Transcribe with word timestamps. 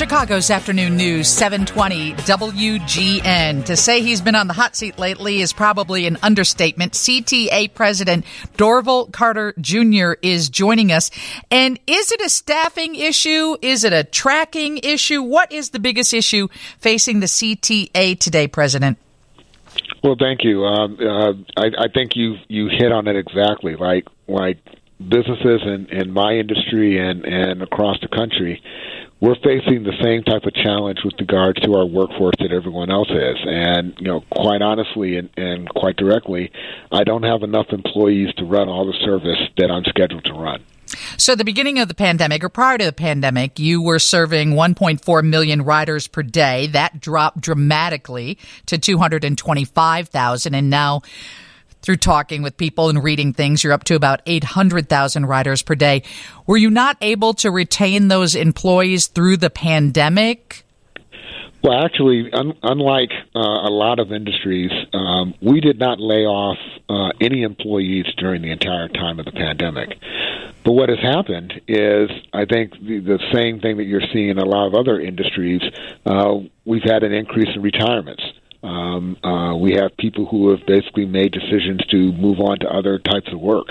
Chicago's 0.00 0.48
afternoon 0.48 0.96
news, 0.96 1.28
720 1.28 2.14
WGN. 2.14 3.66
To 3.66 3.76
say 3.76 4.00
he's 4.00 4.22
been 4.22 4.34
on 4.34 4.46
the 4.46 4.54
hot 4.54 4.74
seat 4.74 4.98
lately 4.98 5.42
is 5.42 5.52
probably 5.52 6.06
an 6.06 6.16
understatement. 6.22 6.94
CTA 6.94 7.74
President 7.74 8.24
Dorval 8.56 9.12
Carter 9.12 9.52
Jr. 9.60 10.12
is 10.22 10.48
joining 10.48 10.90
us. 10.90 11.10
And 11.50 11.78
is 11.86 12.12
it 12.12 12.22
a 12.22 12.30
staffing 12.30 12.94
issue? 12.94 13.58
Is 13.60 13.84
it 13.84 13.92
a 13.92 14.02
tracking 14.02 14.78
issue? 14.78 15.22
What 15.22 15.52
is 15.52 15.68
the 15.68 15.78
biggest 15.78 16.14
issue 16.14 16.48
facing 16.78 17.20
the 17.20 17.26
CTA 17.26 18.18
today, 18.18 18.48
President? 18.48 18.96
Well, 20.02 20.16
thank 20.18 20.44
you. 20.44 20.64
Um, 20.64 20.96
uh, 20.98 21.60
I, 21.60 21.66
I 21.78 21.88
think 21.92 22.12
you 22.16 22.36
you 22.48 22.70
hit 22.70 22.90
on 22.90 23.06
it 23.06 23.16
exactly. 23.16 23.76
Like 23.76 24.06
like 24.26 24.60
businesses 24.98 25.60
in, 25.62 25.88
in 25.90 26.10
my 26.10 26.36
industry 26.36 26.98
and 26.98 27.26
and 27.26 27.62
across 27.62 28.00
the 28.00 28.08
country 28.08 28.62
we're 29.20 29.36
facing 29.36 29.82
the 29.84 29.92
same 30.02 30.22
type 30.22 30.44
of 30.44 30.54
challenge 30.54 31.00
with 31.04 31.14
regards 31.20 31.60
to 31.60 31.74
our 31.74 31.84
workforce 31.84 32.34
that 32.40 32.52
everyone 32.52 32.90
else 32.90 33.10
is. 33.10 33.36
And, 33.44 33.94
you 33.98 34.06
know, 34.06 34.22
quite 34.30 34.62
honestly 34.62 35.16
and, 35.16 35.28
and 35.36 35.68
quite 35.68 35.96
directly, 35.96 36.50
I 36.90 37.04
don't 37.04 37.22
have 37.22 37.42
enough 37.42 37.66
employees 37.70 38.32
to 38.38 38.44
run 38.44 38.68
all 38.68 38.86
the 38.86 38.98
service 39.04 39.38
that 39.58 39.70
I'm 39.70 39.84
scheduled 39.84 40.24
to 40.24 40.32
run. 40.32 40.64
So, 41.16 41.36
the 41.36 41.44
beginning 41.44 41.78
of 41.78 41.86
the 41.86 41.94
pandemic, 41.94 42.42
or 42.42 42.48
prior 42.48 42.76
to 42.76 42.84
the 42.84 42.92
pandemic, 42.92 43.60
you 43.60 43.80
were 43.80 44.00
serving 44.00 44.54
1.4 44.54 45.22
million 45.22 45.62
riders 45.62 46.08
per 46.08 46.22
day. 46.22 46.66
That 46.66 47.00
dropped 47.00 47.40
dramatically 47.40 48.38
to 48.66 48.76
225,000, 48.76 50.54
and 50.54 50.68
now 50.68 51.02
through 51.82 51.96
talking 51.96 52.42
with 52.42 52.56
people 52.56 52.88
and 52.88 53.02
reading 53.02 53.32
things, 53.32 53.64
you're 53.64 53.72
up 53.72 53.84
to 53.84 53.94
about 53.94 54.20
800,000 54.26 55.26
riders 55.26 55.62
per 55.62 55.74
day. 55.74 56.02
Were 56.46 56.56
you 56.56 56.70
not 56.70 56.96
able 57.00 57.34
to 57.34 57.50
retain 57.50 58.08
those 58.08 58.34
employees 58.34 59.06
through 59.06 59.38
the 59.38 59.50
pandemic? 59.50 60.64
Well, 61.62 61.84
actually, 61.84 62.32
un- 62.32 62.56
unlike 62.62 63.10
uh, 63.34 63.38
a 63.38 63.70
lot 63.70 63.98
of 63.98 64.12
industries, 64.12 64.70
um, 64.94 65.34
we 65.42 65.60
did 65.60 65.78
not 65.78 66.00
lay 66.00 66.24
off 66.24 66.56
uh, 66.88 67.10
any 67.20 67.42
employees 67.42 68.06
during 68.16 68.40
the 68.40 68.50
entire 68.50 68.88
time 68.88 69.18
of 69.18 69.26
the 69.26 69.32
pandemic. 69.32 69.98
But 70.64 70.72
what 70.72 70.88
has 70.88 70.98
happened 70.98 71.60
is, 71.68 72.10
I 72.32 72.46
think, 72.46 72.72
the, 72.72 73.00
the 73.00 73.18
same 73.32 73.60
thing 73.60 73.76
that 73.76 73.84
you're 73.84 74.02
seeing 74.12 74.30
in 74.30 74.38
a 74.38 74.44
lot 74.44 74.66
of 74.66 74.74
other 74.74 74.98
industries. 75.00 75.60
Uh, 76.06 76.38
we've 76.64 76.82
had 76.82 77.02
an 77.02 77.12
increase 77.12 77.48
in 77.54 77.60
retirements. 77.60 78.22
Um, 78.62 79.16
uh, 79.24 79.56
we 79.56 79.72
have 79.74 79.96
people 79.96 80.26
who 80.26 80.50
have 80.50 80.66
basically 80.66 81.06
made 81.06 81.32
decisions 81.32 81.84
to 81.90 82.12
move 82.12 82.40
on 82.40 82.58
to 82.60 82.68
other 82.68 82.98
types 82.98 83.32
of 83.32 83.40
work. 83.40 83.68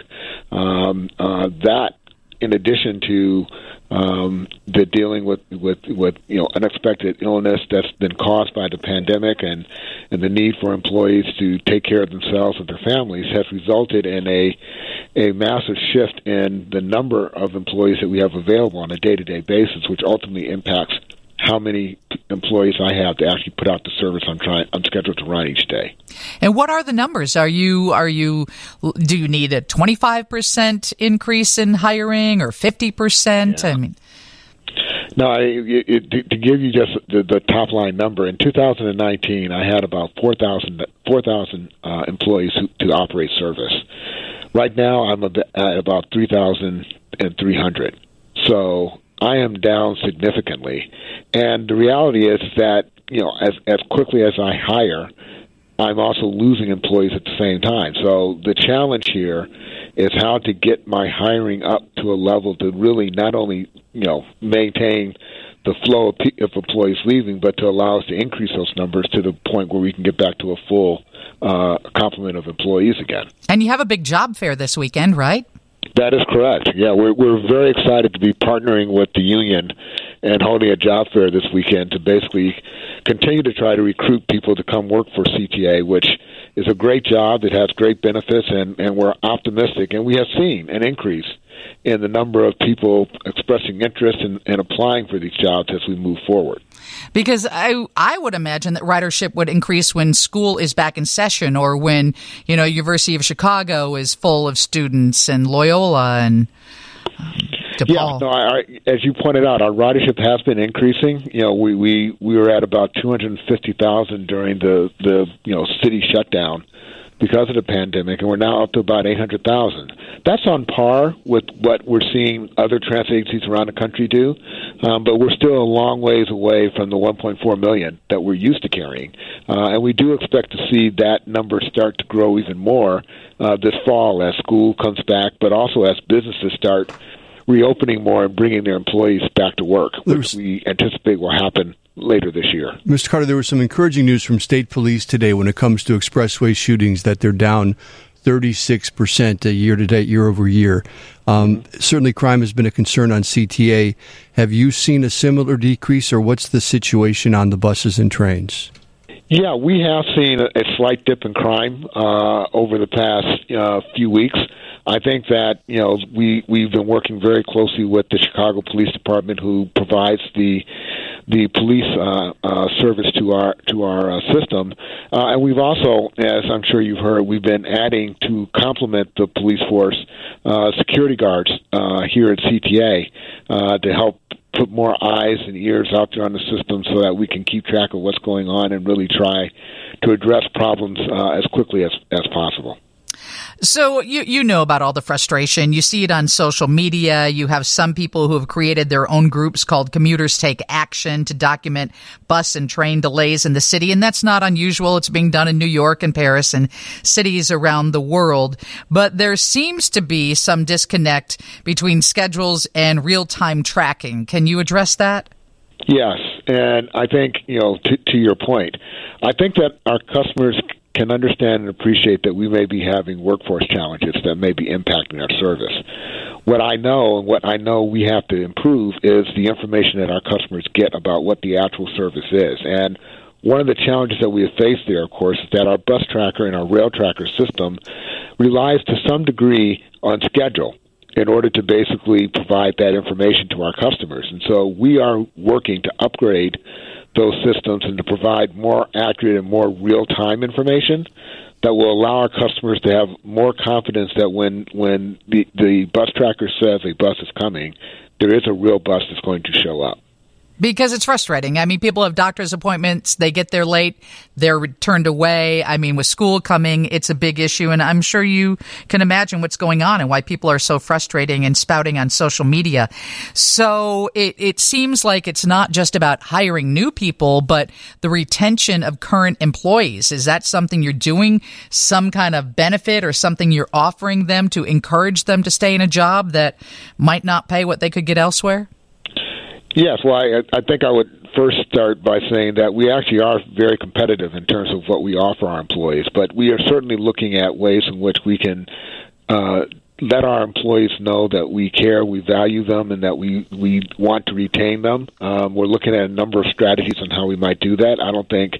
Um, 0.51 1.09
uh, 1.19 1.49
that, 1.63 1.93
in 2.41 2.53
addition 2.53 3.01
to 3.01 3.45
um, 3.91 4.47
the 4.67 4.85
dealing 4.85 5.25
with, 5.25 5.39
with 5.51 5.79
with 5.87 6.15
you 6.27 6.37
know 6.37 6.47
unexpected 6.55 7.21
illness 7.21 7.59
that's 7.71 7.91
been 7.93 8.11
caused 8.13 8.53
by 8.53 8.67
the 8.69 8.77
pandemic 8.77 9.41
and 9.41 9.67
and 10.11 10.21
the 10.21 10.29
need 10.29 10.55
for 10.61 10.73
employees 10.73 11.25
to 11.39 11.57
take 11.59 11.83
care 11.83 12.03
of 12.03 12.09
themselves 12.09 12.57
and 12.59 12.67
their 12.67 12.79
families 12.85 13.25
has 13.35 13.51
resulted 13.51 14.05
in 14.05 14.27
a 14.27 14.57
a 15.15 15.31
massive 15.31 15.75
shift 15.91 16.21
in 16.25 16.69
the 16.71 16.81
number 16.81 17.27
of 17.27 17.55
employees 17.55 17.97
that 18.01 18.09
we 18.09 18.19
have 18.19 18.35
available 18.35 18.79
on 18.79 18.91
a 18.91 18.97
day 18.97 19.15
to 19.15 19.23
day 19.23 19.41
basis, 19.41 19.89
which 19.89 20.01
ultimately 20.05 20.49
impacts 20.49 20.93
how 21.37 21.57
many 21.57 21.97
employees 22.29 22.75
I 22.79 22.93
have 22.93 23.17
to 23.17 23.27
actually 23.27 23.53
put 23.57 23.67
out 23.67 23.83
the 23.83 23.91
service 23.99 24.23
I'm 24.27 24.39
trying 24.39 24.67
I'm 24.73 24.83
scheduled 24.83 25.17
to 25.17 25.25
run 25.25 25.47
each 25.47 25.67
day. 25.67 25.95
And 26.41 26.55
what 26.55 26.69
are 26.69 26.83
the 26.83 26.93
numbers? 26.93 27.35
Are 27.35 27.47
you 27.47 27.91
are 27.91 28.09
you 28.09 28.45
do 28.99 29.17
you 29.17 29.27
need 29.27 29.53
a 29.53 29.61
25% 29.61 30.93
increase 30.99 31.57
in 31.57 31.73
hiring 31.75 32.41
or 32.41 32.49
50%? 32.49 33.63
Yeah. 33.63 33.69
I 33.69 33.75
mean 33.75 33.95
no, 35.17 35.27
I, 35.27 35.39
it, 35.41 36.11
to 36.11 36.37
give 36.37 36.61
you 36.61 36.71
just 36.71 36.91
the, 37.09 37.23
the, 37.23 37.39
top 37.41 37.71
line 37.71 37.97
number, 37.97 38.27
in 38.27 38.37
2019, 38.37 39.51
I 39.51 39.65
had 39.65 39.83
about 39.83 40.11
4,000 40.21 40.85
4, 41.07 41.21
uh, 41.83 42.03
employees 42.07 42.51
who, 42.53 42.67
to 42.85 42.93
operate 42.93 43.31
service. 43.37 43.73
Right 44.53 44.75
now, 44.75 45.05
I'm 45.05 45.23
at 45.23 45.35
about 45.55 46.05
3,300. 46.13 47.99
So 48.45 49.01
I 49.21 49.37
am 49.37 49.55
down 49.55 49.97
significantly. 50.03 50.91
And 51.33 51.67
the 51.67 51.75
reality 51.75 52.27
is 52.27 52.39
that, 52.57 52.85
you 53.09 53.21
know, 53.21 53.33
as, 53.41 53.53
as 53.67 53.79
quickly 53.89 54.23
as 54.23 54.33
I 54.39 54.53
hire, 54.55 55.09
I'm 55.77 55.97
also 55.97 56.25
losing 56.25 56.69
employees 56.69 57.11
at 57.15 57.23
the 57.23 57.37
same 57.39 57.61
time. 57.61 57.93
So 58.03 58.39
the 58.43 58.53
challenge 58.53 59.09
here 59.13 59.47
is 59.95 60.09
how 60.13 60.39
to 60.39 60.53
get 60.53 60.87
my 60.87 61.07
hiring 61.07 61.63
up 61.63 61.83
to 61.95 62.11
a 62.11 62.15
level 62.15 62.55
to 62.57 62.71
really 62.71 63.09
not 63.11 63.33
only, 63.33 63.71
you 63.93 64.03
know, 64.05 64.25
maintain 64.41 65.13
the 65.65 65.73
flow 65.85 66.09
of, 66.09 66.15
of 66.41 66.51
employees 66.55 66.97
leaving, 67.05 67.39
but 67.39 67.57
to 67.57 67.65
allow 67.65 67.99
us 67.99 68.05
to 68.07 68.13
increase 68.15 68.51
those 68.55 68.71
numbers 68.75 69.07
to 69.13 69.21
the 69.21 69.33
point 69.51 69.69
where 69.71 69.81
we 69.81 69.93
can 69.93 70.03
get 70.03 70.17
back 70.17 70.37
to 70.39 70.51
a 70.51 70.55
full 70.67 71.03
uh, 71.41 71.77
complement 71.95 72.37
of 72.37 72.47
employees 72.47 72.95
again. 72.99 73.25
And 73.47 73.63
you 73.63 73.69
have 73.69 73.79
a 73.79 73.85
big 73.85 74.03
job 74.03 74.35
fair 74.35 74.55
this 74.55 74.77
weekend, 74.77 75.15
right? 75.15 75.45
That 75.95 76.13
is 76.13 76.21
correct. 76.29 76.69
Yeah, 76.75 76.93
we're 76.93 77.13
we're 77.13 77.45
very 77.47 77.71
excited 77.71 78.13
to 78.13 78.19
be 78.19 78.33
partnering 78.33 78.93
with 78.93 79.09
the 79.15 79.21
union 79.21 79.71
and 80.21 80.41
holding 80.41 80.69
a 80.69 80.75
job 80.75 81.07
fair 81.13 81.31
this 81.31 81.45
weekend 81.53 81.91
to 81.91 81.99
basically 81.99 82.55
continue 83.05 83.43
to 83.43 83.53
try 83.53 83.75
to 83.75 83.81
recruit 83.81 84.27
people 84.27 84.55
to 84.55 84.63
come 84.63 84.89
work 84.89 85.07
for 85.15 85.23
CTA, 85.23 85.85
which 85.85 86.07
is 86.55 86.67
a 86.67 86.73
great 86.73 87.05
job. 87.05 87.41
that 87.41 87.53
has 87.53 87.69
great 87.75 88.01
benefits, 88.01 88.47
and 88.49 88.79
and 88.79 88.95
we're 88.95 89.13
optimistic, 89.23 89.93
and 89.93 90.05
we 90.05 90.15
have 90.15 90.27
seen 90.37 90.69
an 90.69 90.85
increase 90.85 91.27
in 91.83 92.01
the 92.01 92.07
number 92.07 92.45
of 92.45 92.57
people 92.59 93.07
expressing 93.25 93.81
interest 93.81 94.19
in, 94.19 94.39
in 94.45 94.59
applying 94.59 95.07
for 95.07 95.19
these 95.19 95.35
jobs 95.37 95.69
as 95.73 95.87
we 95.87 95.95
move 95.95 96.17
forward. 96.27 96.61
Because 97.13 97.47
I 97.49 97.85
I 97.95 98.17
would 98.17 98.33
imagine 98.33 98.73
that 98.73 98.83
ridership 98.83 99.35
would 99.35 99.49
increase 99.49 99.93
when 99.93 100.13
school 100.13 100.57
is 100.57 100.73
back 100.73 100.97
in 100.97 101.05
session 101.05 101.55
or 101.55 101.77
when 101.77 102.15
you 102.45 102.55
know 102.55 102.63
University 102.63 103.15
of 103.15 103.23
Chicago 103.23 103.95
is 103.95 104.15
full 104.15 104.47
of 104.47 104.57
students 104.57 105.29
and 105.29 105.47
Loyola 105.47 106.19
and. 106.19 106.47
Um, 107.19 107.49
DePaul. 107.79 107.89
Yeah, 107.95 108.17
no, 108.19 108.27
I, 108.27 108.57
I, 108.57 108.63
as 108.87 109.03
you 109.03 109.13
pointed 109.13 109.45
out, 109.45 109.61
our 109.61 109.71
ridership 109.71 110.19
has 110.19 110.41
been 110.41 110.59
increasing. 110.59 111.29
You 111.33 111.41
know, 111.41 111.53
we 111.53 111.75
we, 111.75 112.17
we 112.19 112.35
were 112.35 112.49
at 112.49 112.63
about 112.63 112.91
two 113.01 113.09
hundred 113.09 113.39
fifty 113.47 113.73
thousand 113.73 114.27
during 114.27 114.59
the 114.59 114.89
the 114.99 115.25
you 115.45 115.55
know 115.55 115.65
city 115.81 116.03
shutdown 116.13 116.65
because 117.19 117.49
of 117.49 117.55
the 117.55 117.61
pandemic, 117.61 118.19
and 118.19 118.29
we're 118.29 118.37
now 118.37 118.63
up 118.63 118.71
to 118.73 118.79
about 118.79 119.05
800,000. 119.05 119.91
That's 120.25 120.45
on 120.47 120.65
par 120.65 121.15
with 121.25 121.43
what 121.59 121.85
we're 121.85 122.05
seeing 122.13 122.49
other 122.57 122.79
transit 122.79 123.13
agencies 123.13 123.47
around 123.47 123.67
the 123.67 123.73
country 123.73 124.07
do, 124.07 124.35
um, 124.83 125.03
but 125.03 125.17
we're 125.17 125.31
still 125.31 125.57
a 125.57 125.63
long 125.63 126.01
ways 126.01 126.27
away 126.29 126.71
from 126.75 126.89
the 126.89 126.95
1.4 126.95 127.59
million 127.59 127.99
that 128.09 128.21
we're 128.21 128.33
used 128.33 128.61
to 128.63 128.69
carrying. 128.69 129.13
Uh, 129.47 129.73
and 129.73 129.83
we 129.83 129.93
do 129.93 130.13
expect 130.13 130.51
to 130.51 130.57
see 130.71 130.89
that 130.97 131.27
number 131.27 131.59
start 131.61 131.97
to 131.97 132.05
grow 132.05 132.39
even 132.39 132.57
more 132.57 133.03
uh, 133.39 133.57
this 133.61 133.75
fall 133.85 134.23
as 134.23 134.35
school 134.37 134.73
comes 134.75 135.01
back, 135.03 135.33
but 135.39 135.51
also 135.51 135.83
as 135.83 135.99
businesses 136.07 136.53
start 136.53 136.91
reopening 137.47 138.03
more 138.03 138.25
and 138.25 138.35
bringing 138.35 138.63
their 138.63 138.75
employees 138.75 139.23
back 139.35 139.55
to 139.55 139.63
work, 139.63 139.93
which 140.05 140.33
we 140.35 140.63
anticipate 140.65 141.19
will 141.19 141.31
happen 141.31 141.75
later 142.01 142.31
this 142.31 142.53
year. 142.53 142.77
Mr. 142.85 143.09
Carter, 143.09 143.25
there 143.25 143.35
was 143.35 143.47
some 143.47 143.61
encouraging 143.61 144.05
news 144.05 144.23
from 144.23 144.39
state 144.39 144.69
police 144.69 145.05
today 145.05 145.33
when 145.33 145.47
it 145.47 145.55
comes 145.55 145.83
to 145.83 145.97
expressway 145.97 146.55
shootings 146.55 147.03
that 147.03 147.19
they're 147.19 147.31
down 147.31 147.75
36% 148.23 149.45
a 149.45 149.53
year 149.53 149.75
to 149.75 149.87
date, 149.87 150.07
year 150.07 150.27
over 150.27 150.47
year. 150.47 150.83
Um, 151.27 151.63
certainly, 151.79 152.13
crime 152.13 152.41
has 152.41 152.53
been 152.53 152.65
a 152.65 152.71
concern 152.71 153.11
on 153.11 153.21
CTA. 153.21 153.95
Have 154.33 154.51
you 154.51 154.71
seen 154.71 155.03
a 155.03 155.09
similar 155.09 155.57
decrease, 155.57 156.11
or 156.11 156.19
what's 156.19 156.49
the 156.49 156.61
situation 156.61 157.33
on 157.33 157.49
the 157.49 157.57
buses 157.57 157.99
and 157.99 158.11
trains? 158.11 158.71
Yeah, 159.29 159.53
we 159.53 159.79
have 159.81 160.05
seen 160.15 160.39
a, 160.39 160.45
a 160.45 160.75
slight 160.75 161.05
dip 161.05 161.23
in 161.23 161.33
crime 161.33 161.85
uh, 161.95 162.45
over 162.51 162.79
the 162.79 162.87
past 162.87 163.51
uh, 163.51 163.81
few 163.95 164.09
weeks. 164.09 164.39
I 164.89 164.97
think 164.97 165.27
that 165.27 165.61
you 165.67 165.77
know 165.77 165.99
we 166.15 166.43
we've 166.47 166.71
been 166.71 166.87
working 166.87 167.21
very 167.21 167.43
closely 167.43 167.85
with 167.85 168.07
the 168.09 168.17
Chicago 168.17 168.63
Police 168.65 168.91
Department, 168.91 169.39
who 169.39 169.69
provides 169.75 170.21
the 170.33 170.65
the 171.27 171.47
police 171.53 171.85
uh, 171.85 172.33
uh, 172.43 172.67
service 172.79 173.05
to 173.19 173.33
our 173.33 173.53
to 173.67 173.83
our 173.83 174.09
uh, 174.09 174.19
system, 174.33 174.73
uh, 175.13 175.27
and 175.27 175.43
we've 175.43 175.59
also, 175.59 176.09
as 176.17 176.43
I'm 176.51 176.63
sure 176.63 176.81
you've 176.81 177.03
heard, 177.03 177.21
we've 177.21 177.43
been 177.43 177.67
adding 177.67 178.15
to 178.23 178.47
complement 178.55 179.11
the 179.15 179.27
police 179.27 179.61
force 179.69 179.97
uh, 180.43 180.71
security 180.79 181.15
guards 181.15 181.51
uh, 181.71 182.01
here 182.11 182.31
at 182.31 182.39
CTA 182.39 183.11
to 183.83 183.93
help 183.93 184.19
put 184.55 184.71
more 184.71 184.95
eyes 185.03 185.37
and 185.45 185.55
ears 185.55 185.89
out 185.93 186.09
there 186.15 186.25
on 186.25 186.33
the 186.33 186.39
system 186.49 186.83
so 186.83 187.03
that 187.03 187.13
we 187.13 187.27
can 187.27 187.43
keep 187.43 187.63
track 187.65 187.93
of 187.93 187.99
what's 187.99 188.17
going 188.17 188.47
on 188.47 188.71
and 188.71 188.87
really 188.87 189.07
try 189.07 189.51
to 190.01 190.11
address 190.11 190.43
problems 190.55 190.97
as 191.37 191.45
quickly 191.53 191.83
as, 191.83 191.91
as 192.11 192.25
possible. 192.33 192.79
So 193.61 193.99
you 193.99 194.21
you 194.21 194.43
know 194.43 194.61
about 194.61 194.81
all 194.81 194.93
the 194.93 195.01
frustration. 195.01 195.73
You 195.73 195.81
see 195.81 196.03
it 196.03 196.11
on 196.11 196.27
social 196.29 196.67
media. 196.67 197.27
You 197.27 197.47
have 197.47 197.67
some 197.67 197.93
people 197.93 198.27
who 198.27 198.35
have 198.35 198.47
created 198.47 198.89
their 198.89 199.09
own 199.09 199.27
groups 199.27 199.65
called 199.65 199.91
Commuters 199.91 200.37
Take 200.37 200.61
Action 200.69 201.25
to 201.25 201.33
document 201.33 201.91
bus 202.27 202.55
and 202.55 202.69
train 202.69 203.01
delays 203.01 203.45
in 203.45 203.53
the 203.53 203.61
city, 203.61 203.91
and 203.91 204.01
that's 204.01 204.23
not 204.23 204.43
unusual. 204.43 204.95
It's 204.95 205.09
being 205.09 205.29
done 205.29 205.49
in 205.49 205.57
New 205.57 205.65
York 205.65 206.03
and 206.03 206.15
Paris 206.15 206.53
and 206.53 206.71
cities 207.03 207.51
around 207.51 207.91
the 207.91 208.01
world. 208.01 208.55
But 208.89 209.17
there 209.17 209.35
seems 209.35 209.89
to 209.91 210.01
be 210.01 210.35
some 210.35 210.63
disconnect 210.63 211.41
between 211.65 212.01
schedules 212.01 212.65
and 212.73 213.03
real 213.03 213.25
time 213.25 213.63
tracking. 213.63 214.25
Can 214.25 214.47
you 214.47 214.59
address 214.59 214.95
that? 214.95 215.29
Yes, 215.87 216.17
and 216.47 216.89
I 216.93 217.07
think 217.07 217.35
you 217.47 217.59
know 217.59 217.77
to, 217.83 217.97
to 217.97 218.17
your 218.17 218.35
point, 218.35 218.77
I 219.21 219.31
think 219.33 219.55
that 219.55 219.79
our 219.85 219.99
customers 219.99 220.61
can 220.93 221.11
understand 221.11 221.61
and 221.61 221.69
appreciate 221.69 222.23
that 222.23 222.33
we 222.33 222.47
may 222.47 222.65
be 222.65 222.83
having 222.83 223.21
workforce 223.21 223.65
challenges 223.67 224.15
that 224.23 224.35
may 224.35 224.53
be 224.53 224.69
impacting 224.69 225.21
our 225.21 225.29
service. 225.39 225.73
What 226.45 226.61
I 226.61 226.75
know 226.75 227.19
and 227.19 227.27
what 227.27 227.45
I 227.45 227.57
know 227.57 227.83
we 227.83 228.03
have 228.03 228.27
to 228.29 228.41
improve 228.41 228.95
is 229.03 229.25
the 229.35 229.47
information 229.47 229.99
that 229.99 230.09
our 230.09 230.21
customers 230.21 230.67
get 230.73 230.95
about 230.95 231.23
what 231.23 231.41
the 231.41 231.57
actual 231.57 231.87
service 231.95 232.25
is. 232.31 232.59
And 232.63 232.97
one 233.41 233.61
of 233.61 233.67
the 233.67 233.75
challenges 233.75 234.17
that 234.21 234.29
we 234.29 234.41
have 234.41 234.51
faced 234.57 234.81
there, 234.87 235.03
of 235.03 235.11
course, 235.11 235.37
is 235.37 235.49
that 235.53 235.67
our 235.67 235.77
bus 235.77 236.03
tracker 236.11 236.47
and 236.47 236.55
our 236.55 236.67
rail 236.67 236.89
tracker 236.89 237.27
system 237.37 237.77
relies 238.37 238.83
to 238.85 238.95
some 239.07 239.23
degree 239.23 239.83
on 240.01 240.19
schedule 240.21 240.75
in 241.15 241.27
order 241.27 241.49
to 241.49 241.63
basically 241.63 242.27
provide 242.27 242.75
that 242.77 242.95
information 242.95 243.47
to 243.49 243.61
our 243.63 243.73
customers. 243.73 244.27
And 244.31 244.41
so 244.47 244.67
we 244.67 244.99
are 244.99 245.19
working 245.37 245.81
to 245.83 245.91
upgrade 245.99 246.57
those 247.15 247.33
systems 247.43 247.83
and 247.85 247.97
to 247.97 248.03
provide 248.03 248.55
more 248.55 248.87
accurate 248.95 249.37
and 249.37 249.49
more 249.49 249.69
real 249.69 250.05
time 250.05 250.43
information 250.43 251.05
that 251.63 251.73
will 251.73 251.91
allow 251.91 252.19
our 252.19 252.29
customers 252.29 252.79
to 252.81 252.91
have 252.91 253.09
more 253.23 253.53
confidence 253.53 254.11
that 254.15 254.29
when 254.29 254.65
when 254.73 255.19
the, 255.27 255.47
the 255.55 255.85
bus 255.93 256.09
tracker 256.15 256.49
says 256.61 256.81
a 256.85 256.93
bus 256.93 257.17
is 257.21 257.29
coming, 257.39 257.75
there 258.19 258.33
is 258.33 258.47
a 258.47 258.53
real 258.53 258.79
bus 258.79 259.01
that's 259.09 259.21
going 259.21 259.43
to 259.43 259.51
show 259.51 259.81
up 259.81 259.99
because 260.59 260.93
it's 260.93 261.05
frustrating. 261.05 261.57
I 261.57 261.65
mean, 261.65 261.79
people 261.79 262.03
have 262.03 262.15
doctor's 262.15 262.53
appointments, 262.53 263.15
they 263.15 263.31
get 263.31 263.51
there 263.51 263.65
late, 263.65 264.01
they're 264.35 264.67
turned 264.67 265.07
away. 265.07 265.63
I 265.63 265.77
mean, 265.77 265.95
with 265.95 266.05
school 266.05 266.41
coming, 266.41 266.85
it's 266.85 267.09
a 267.09 267.15
big 267.15 267.39
issue. 267.39 267.71
And 267.71 267.81
I'm 267.81 268.01
sure 268.01 268.23
you 268.23 268.57
can 268.87 269.01
imagine 269.01 269.41
what's 269.41 269.57
going 269.57 269.81
on 269.81 270.01
and 270.01 270.09
why 270.09 270.21
people 270.21 270.49
are 270.49 270.59
so 270.59 270.79
frustrating 270.79 271.45
and 271.45 271.55
spouting 271.55 271.97
on 271.97 272.09
social 272.09 272.45
media. 272.45 272.89
So 273.33 274.09
it, 274.15 274.35
it 274.37 274.59
seems 274.59 275.05
like 275.05 275.27
it's 275.27 275.45
not 275.45 275.71
just 275.71 275.95
about 275.95 276.21
hiring 276.21 276.73
new 276.73 276.91
people, 276.91 277.41
but 277.41 277.69
the 278.01 278.09
retention 278.09 278.83
of 278.83 278.99
current 278.99 279.37
employees. 279.41 280.11
Is 280.11 280.25
that 280.25 280.45
something 280.45 280.83
you're 280.83 280.93
doing? 280.93 281.41
Some 281.69 282.11
kind 282.11 282.35
of 282.35 282.55
benefit 282.55 283.03
or 283.03 283.13
something 283.13 283.51
you're 283.51 283.69
offering 283.73 284.25
them 284.25 284.49
to 284.49 284.63
encourage 284.63 285.25
them 285.25 285.43
to 285.43 285.51
stay 285.51 285.75
in 285.75 285.81
a 285.81 285.87
job 285.87 286.31
that 286.31 286.57
might 286.97 287.23
not 287.23 287.47
pay 287.47 287.65
what 287.65 287.79
they 287.79 287.89
could 287.89 288.05
get 288.05 288.17
elsewhere? 288.17 288.69
Yes, 289.75 289.99
well, 290.03 290.15
I, 290.15 290.41
I 290.51 290.61
think 290.61 290.83
I 290.83 290.89
would 290.89 291.27
first 291.35 291.57
start 291.71 292.03
by 292.03 292.19
saying 292.31 292.55
that 292.55 292.73
we 292.73 292.91
actually 292.91 293.21
are 293.21 293.39
very 293.55 293.77
competitive 293.77 294.33
in 294.33 294.45
terms 294.45 294.73
of 294.73 294.83
what 294.87 295.03
we 295.03 295.15
offer 295.15 295.47
our 295.47 295.59
employees, 295.59 296.07
but 296.13 296.35
we 296.35 296.49
are 296.49 296.59
certainly 296.67 296.97
looking 296.97 297.35
at 297.35 297.55
ways 297.55 297.83
in 297.87 297.99
which 297.99 298.17
we 298.25 298.37
can 298.37 298.65
uh, 299.27 299.65
let 300.01 300.23
our 300.23 300.43
employees 300.43 300.91
know 300.99 301.27
that 301.27 301.47
we 301.47 301.69
care, 301.69 302.03
we 302.03 302.21
value 302.21 302.63
them, 302.63 302.91
and 302.91 303.03
that 303.03 303.17
we 303.17 303.47
we 303.51 303.81
want 303.97 304.25
to 304.27 304.33
retain 304.33 304.81
them. 304.81 305.07
Um, 305.21 305.55
we're 305.55 305.65
looking 305.65 305.93
at 305.93 306.01
a 306.01 306.07
number 306.07 306.39
of 306.39 306.47
strategies 306.47 306.99
on 307.01 307.09
how 307.09 307.25
we 307.25 307.35
might 307.35 307.59
do 307.59 307.75
that. 307.77 307.97
I 308.01 308.11
don't 308.11 308.29
think 308.29 308.53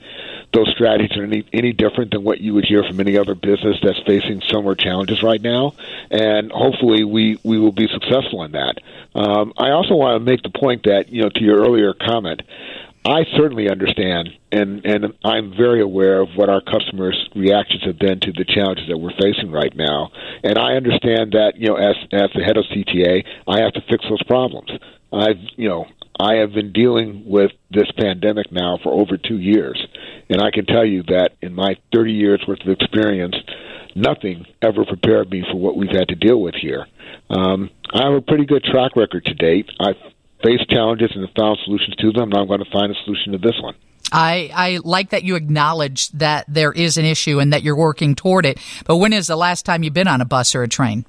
those 0.54 0.69
strategies 0.72 1.16
are 1.18 1.24
any 1.24 1.46
any 1.54 1.74
different 1.74 2.12
than 2.12 2.24
what 2.24 2.42
you 2.42 2.54
would 2.56 2.66
hear 2.66 2.84
from 2.84 3.00
any 3.00 3.18
other 3.18 3.36
business 3.36 3.78
that's 3.84 4.00
facing 4.06 4.42
similar 4.50 4.75
challenges 4.75 5.22
right 5.22 5.42
now, 5.42 5.74
and 6.10 6.51
hopefully 6.51 7.04
we 7.04 7.40
we 7.44 7.60
will 7.60 7.72
be 7.72 7.88
successful 7.88 8.44
in 8.44 8.54
that. 8.54 8.78
Um, 9.16 9.54
I 9.57 9.69
also 9.72 9.96
want 9.96 10.19
to 10.19 10.25
make 10.25 10.42
the 10.42 10.50
point 10.50 10.84
that 10.84 11.10
you 11.10 11.22
know 11.24 11.30
to 11.30 11.44
your 11.44 11.60
earlier 11.60 11.94
comment. 11.94 12.42
I 13.06 13.24
certainly 13.38 13.69
understand, 13.69 14.30
and 14.51 14.86
and 14.86 15.13
I'm 15.24 15.56
very 15.56 15.81
aware 15.81 16.19
of 16.19 16.30
what 16.36 16.50
our 16.50 16.62
customers' 16.62 17.30
reactions 17.34 17.84
have 17.86 17.98
been 17.98 18.19
to 18.22 18.34
the 18.34 18.44
challenges 18.44 18.88
that 18.90 18.98
we're 18.98 19.16
facing 19.19 19.51
right 19.51 19.74
now. 19.75 20.12
And 20.44 20.57
I 20.57 20.74
understand 20.74 21.31
that 21.31 21.54
you 21.56 21.68
know, 21.69 21.75
as 21.75 21.96
as 22.12 22.30
the 22.36 22.44
head 22.44 22.57
of 22.57 22.66
CTA, 22.66 23.24
I 23.48 23.62
have 23.62 23.74
to 23.74 23.81
fix 23.90 24.04
those 24.10 24.24
problems. 24.24 24.69
I've 25.13 25.40
you 25.56 25.69
know, 25.69 25.88
I 26.19 26.36
have 26.36 26.51
been 26.51 26.74
dealing 26.74 27.24
with 27.25 27.51
this 27.71 27.89
pandemic 27.98 28.51
now 28.51 28.77
for 28.83 28.92
over 28.92 29.18
two 29.18 29.39
years, 29.39 29.81
and 30.30 30.42
I 30.42 30.51
can 30.51 30.66
tell 30.66 30.86
you 30.86 31.04
that 31.04 31.30
in 31.42 31.56
my 31.56 31.77
30 31.94 32.12
years 32.12 32.44
worth 32.45 32.60
of 32.62 32.68
experience, 32.68 33.36
nothing 33.95 34.45
ever 34.62 34.83
prepared 34.83 35.30
me 35.30 35.45
for 35.50 35.57
what 35.57 35.77
we've 35.77 35.95
had 35.95 36.10
to 36.10 36.16
deal 36.16 36.42
with 36.42 36.56
here. 36.56 36.86
Um, 37.30 37.69
I 37.94 38.04
have 38.04 38.13
a 38.13 38.21
pretty 38.21 38.45
good 38.45 38.63
track 38.63 38.98
record 38.98 39.25
to 39.25 39.33
date. 39.33 39.69
I've 39.80 39.95
faced 40.44 40.69
challenges 40.69 41.12
and 41.16 41.25
have 41.25 41.36
found 41.36 41.57
solutions 41.63 41.95
to 41.95 42.12
them, 42.12 42.31
and 42.31 42.36
I'm 42.36 42.48
going 42.48 42.63
to 42.63 42.72
find 42.72 42.92
a 42.92 42.95
solution 43.06 43.31
to 43.31 43.38
this 43.38 43.56
one. 43.62 43.75
I, 44.12 44.50
I 44.54 44.80
like 44.83 45.12
that 45.12 45.24
you 45.24 45.36
acknowledge 45.36 46.10
that 46.10 46.45
there 46.48 46.74
is 46.74 46.98
an 46.98 47.06
issue 47.06 47.39
and 47.39 47.54
that 47.54 47.63
you're 47.63 47.77
working 47.77 48.15
toward 48.15 48.45
it. 48.45 48.60
But 48.86 48.98
when 48.98 49.13
is 49.13 49.27
the 49.27 49.36
last 49.38 49.65
time 49.65 49.83
you've 49.83 49.94
been 49.94 50.07
on 50.07 50.19
a 50.19 50.25
bus 50.25 50.54
or 50.54 50.63
a 50.63 50.68
train? 50.68 51.06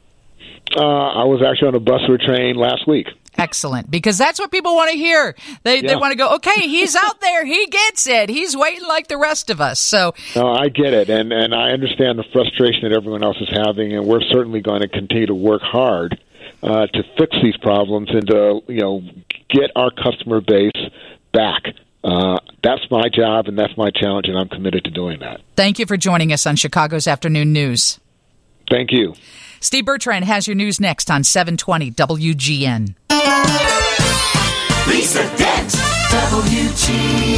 Uh, 0.76 0.82
I 0.82 1.24
was 1.24 1.42
actually 1.42 1.68
on 1.68 1.74
a 1.74 1.80
bus 1.80 2.02
or 2.08 2.14
a 2.14 2.18
train 2.18 2.56
last 2.56 2.86
week. 2.86 3.08
Excellent, 3.38 3.90
because 3.90 4.18
that's 4.18 4.38
what 4.38 4.50
people 4.50 4.74
want 4.74 4.90
to 4.90 4.96
hear. 4.96 5.34
They 5.62 5.76
yeah. 5.76 5.88
they 5.88 5.96
want 5.96 6.12
to 6.12 6.16
go, 6.16 6.34
okay, 6.36 6.68
he's 6.68 6.96
out 6.96 7.20
there, 7.20 7.44
he 7.44 7.66
gets 7.66 8.06
it, 8.06 8.28
he's 8.28 8.56
waiting 8.56 8.86
like 8.86 9.08
the 9.08 9.16
rest 9.16 9.50
of 9.50 9.60
us. 9.60 9.80
So, 9.80 10.14
no, 10.36 10.48
I 10.52 10.68
get 10.68 10.92
it, 10.92 11.08
and 11.08 11.32
and 11.32 11.54
I 11.54 11.70
understand 11.70 12.18
the 12.18 12.24
frustration 12.32 12.82
that 12.82 12.92
everyone 12.92 13.22
else 13.22 13.40
is 13.40 13.48
having, 13.50 13.92
and 13.94 14.06
we're 14.06 14.22
certainly 14.22 14.60
going 14.60 14.82
to 14.82 14.88
continue 14.88 15.26
to 15.26 15.34
work 15.34 15.62
hard 15.62 16.20
uh, 16.62 16.86
to 16.86 17.02
fix 17.16 17.36
these 17.42 17.56
problems 17.58 18.08
and 18.10 18.26
to 18.26 18.60
you 18.68 18.80
know 18.80 19.02
get 19.48 19.70
our 19.76 19.90
customer 19.90 20.40
base 20.40 20.72
back. 21.32 21.62
Uh, 22.02 22.38
that's 22.62 22.82
my 22.90 23.08
job 23.08 23.46
and 23.46 23.58
that's 23.58 23.76
my 23.76 23.90
challenge, 23.90 24.26
and 24.26 24.36
I'm 24.38 24.48
committed 24.48 24.84
to 24.84 24.90
doing 24.90 25.20
that. 25.20 25.40
Thank 25.56 25.78
you 25.78 25.86
for 25.86 25.96
joining 25.96 26.32
us 26.32 26.46
on 26.46 26.56
Chicago's 26.56 27.06
Afternoon 27.06 27.52
News. 27.52 28.00
Thank 28.70 28.92
you. 28.92 29.14
Steve 29.60 29.84
Bertrand 29.84 30.24
has 30.24 30.46
your 30.46 30.54
news 30.54 30.80
next 30.80 31.10
on 31.10 31.24
720 31.24 31.90
WGN. 31.90 32.94
Lisa 34.86 35.22
Dent, 35.36 35.70
WGN. 36.30 37.30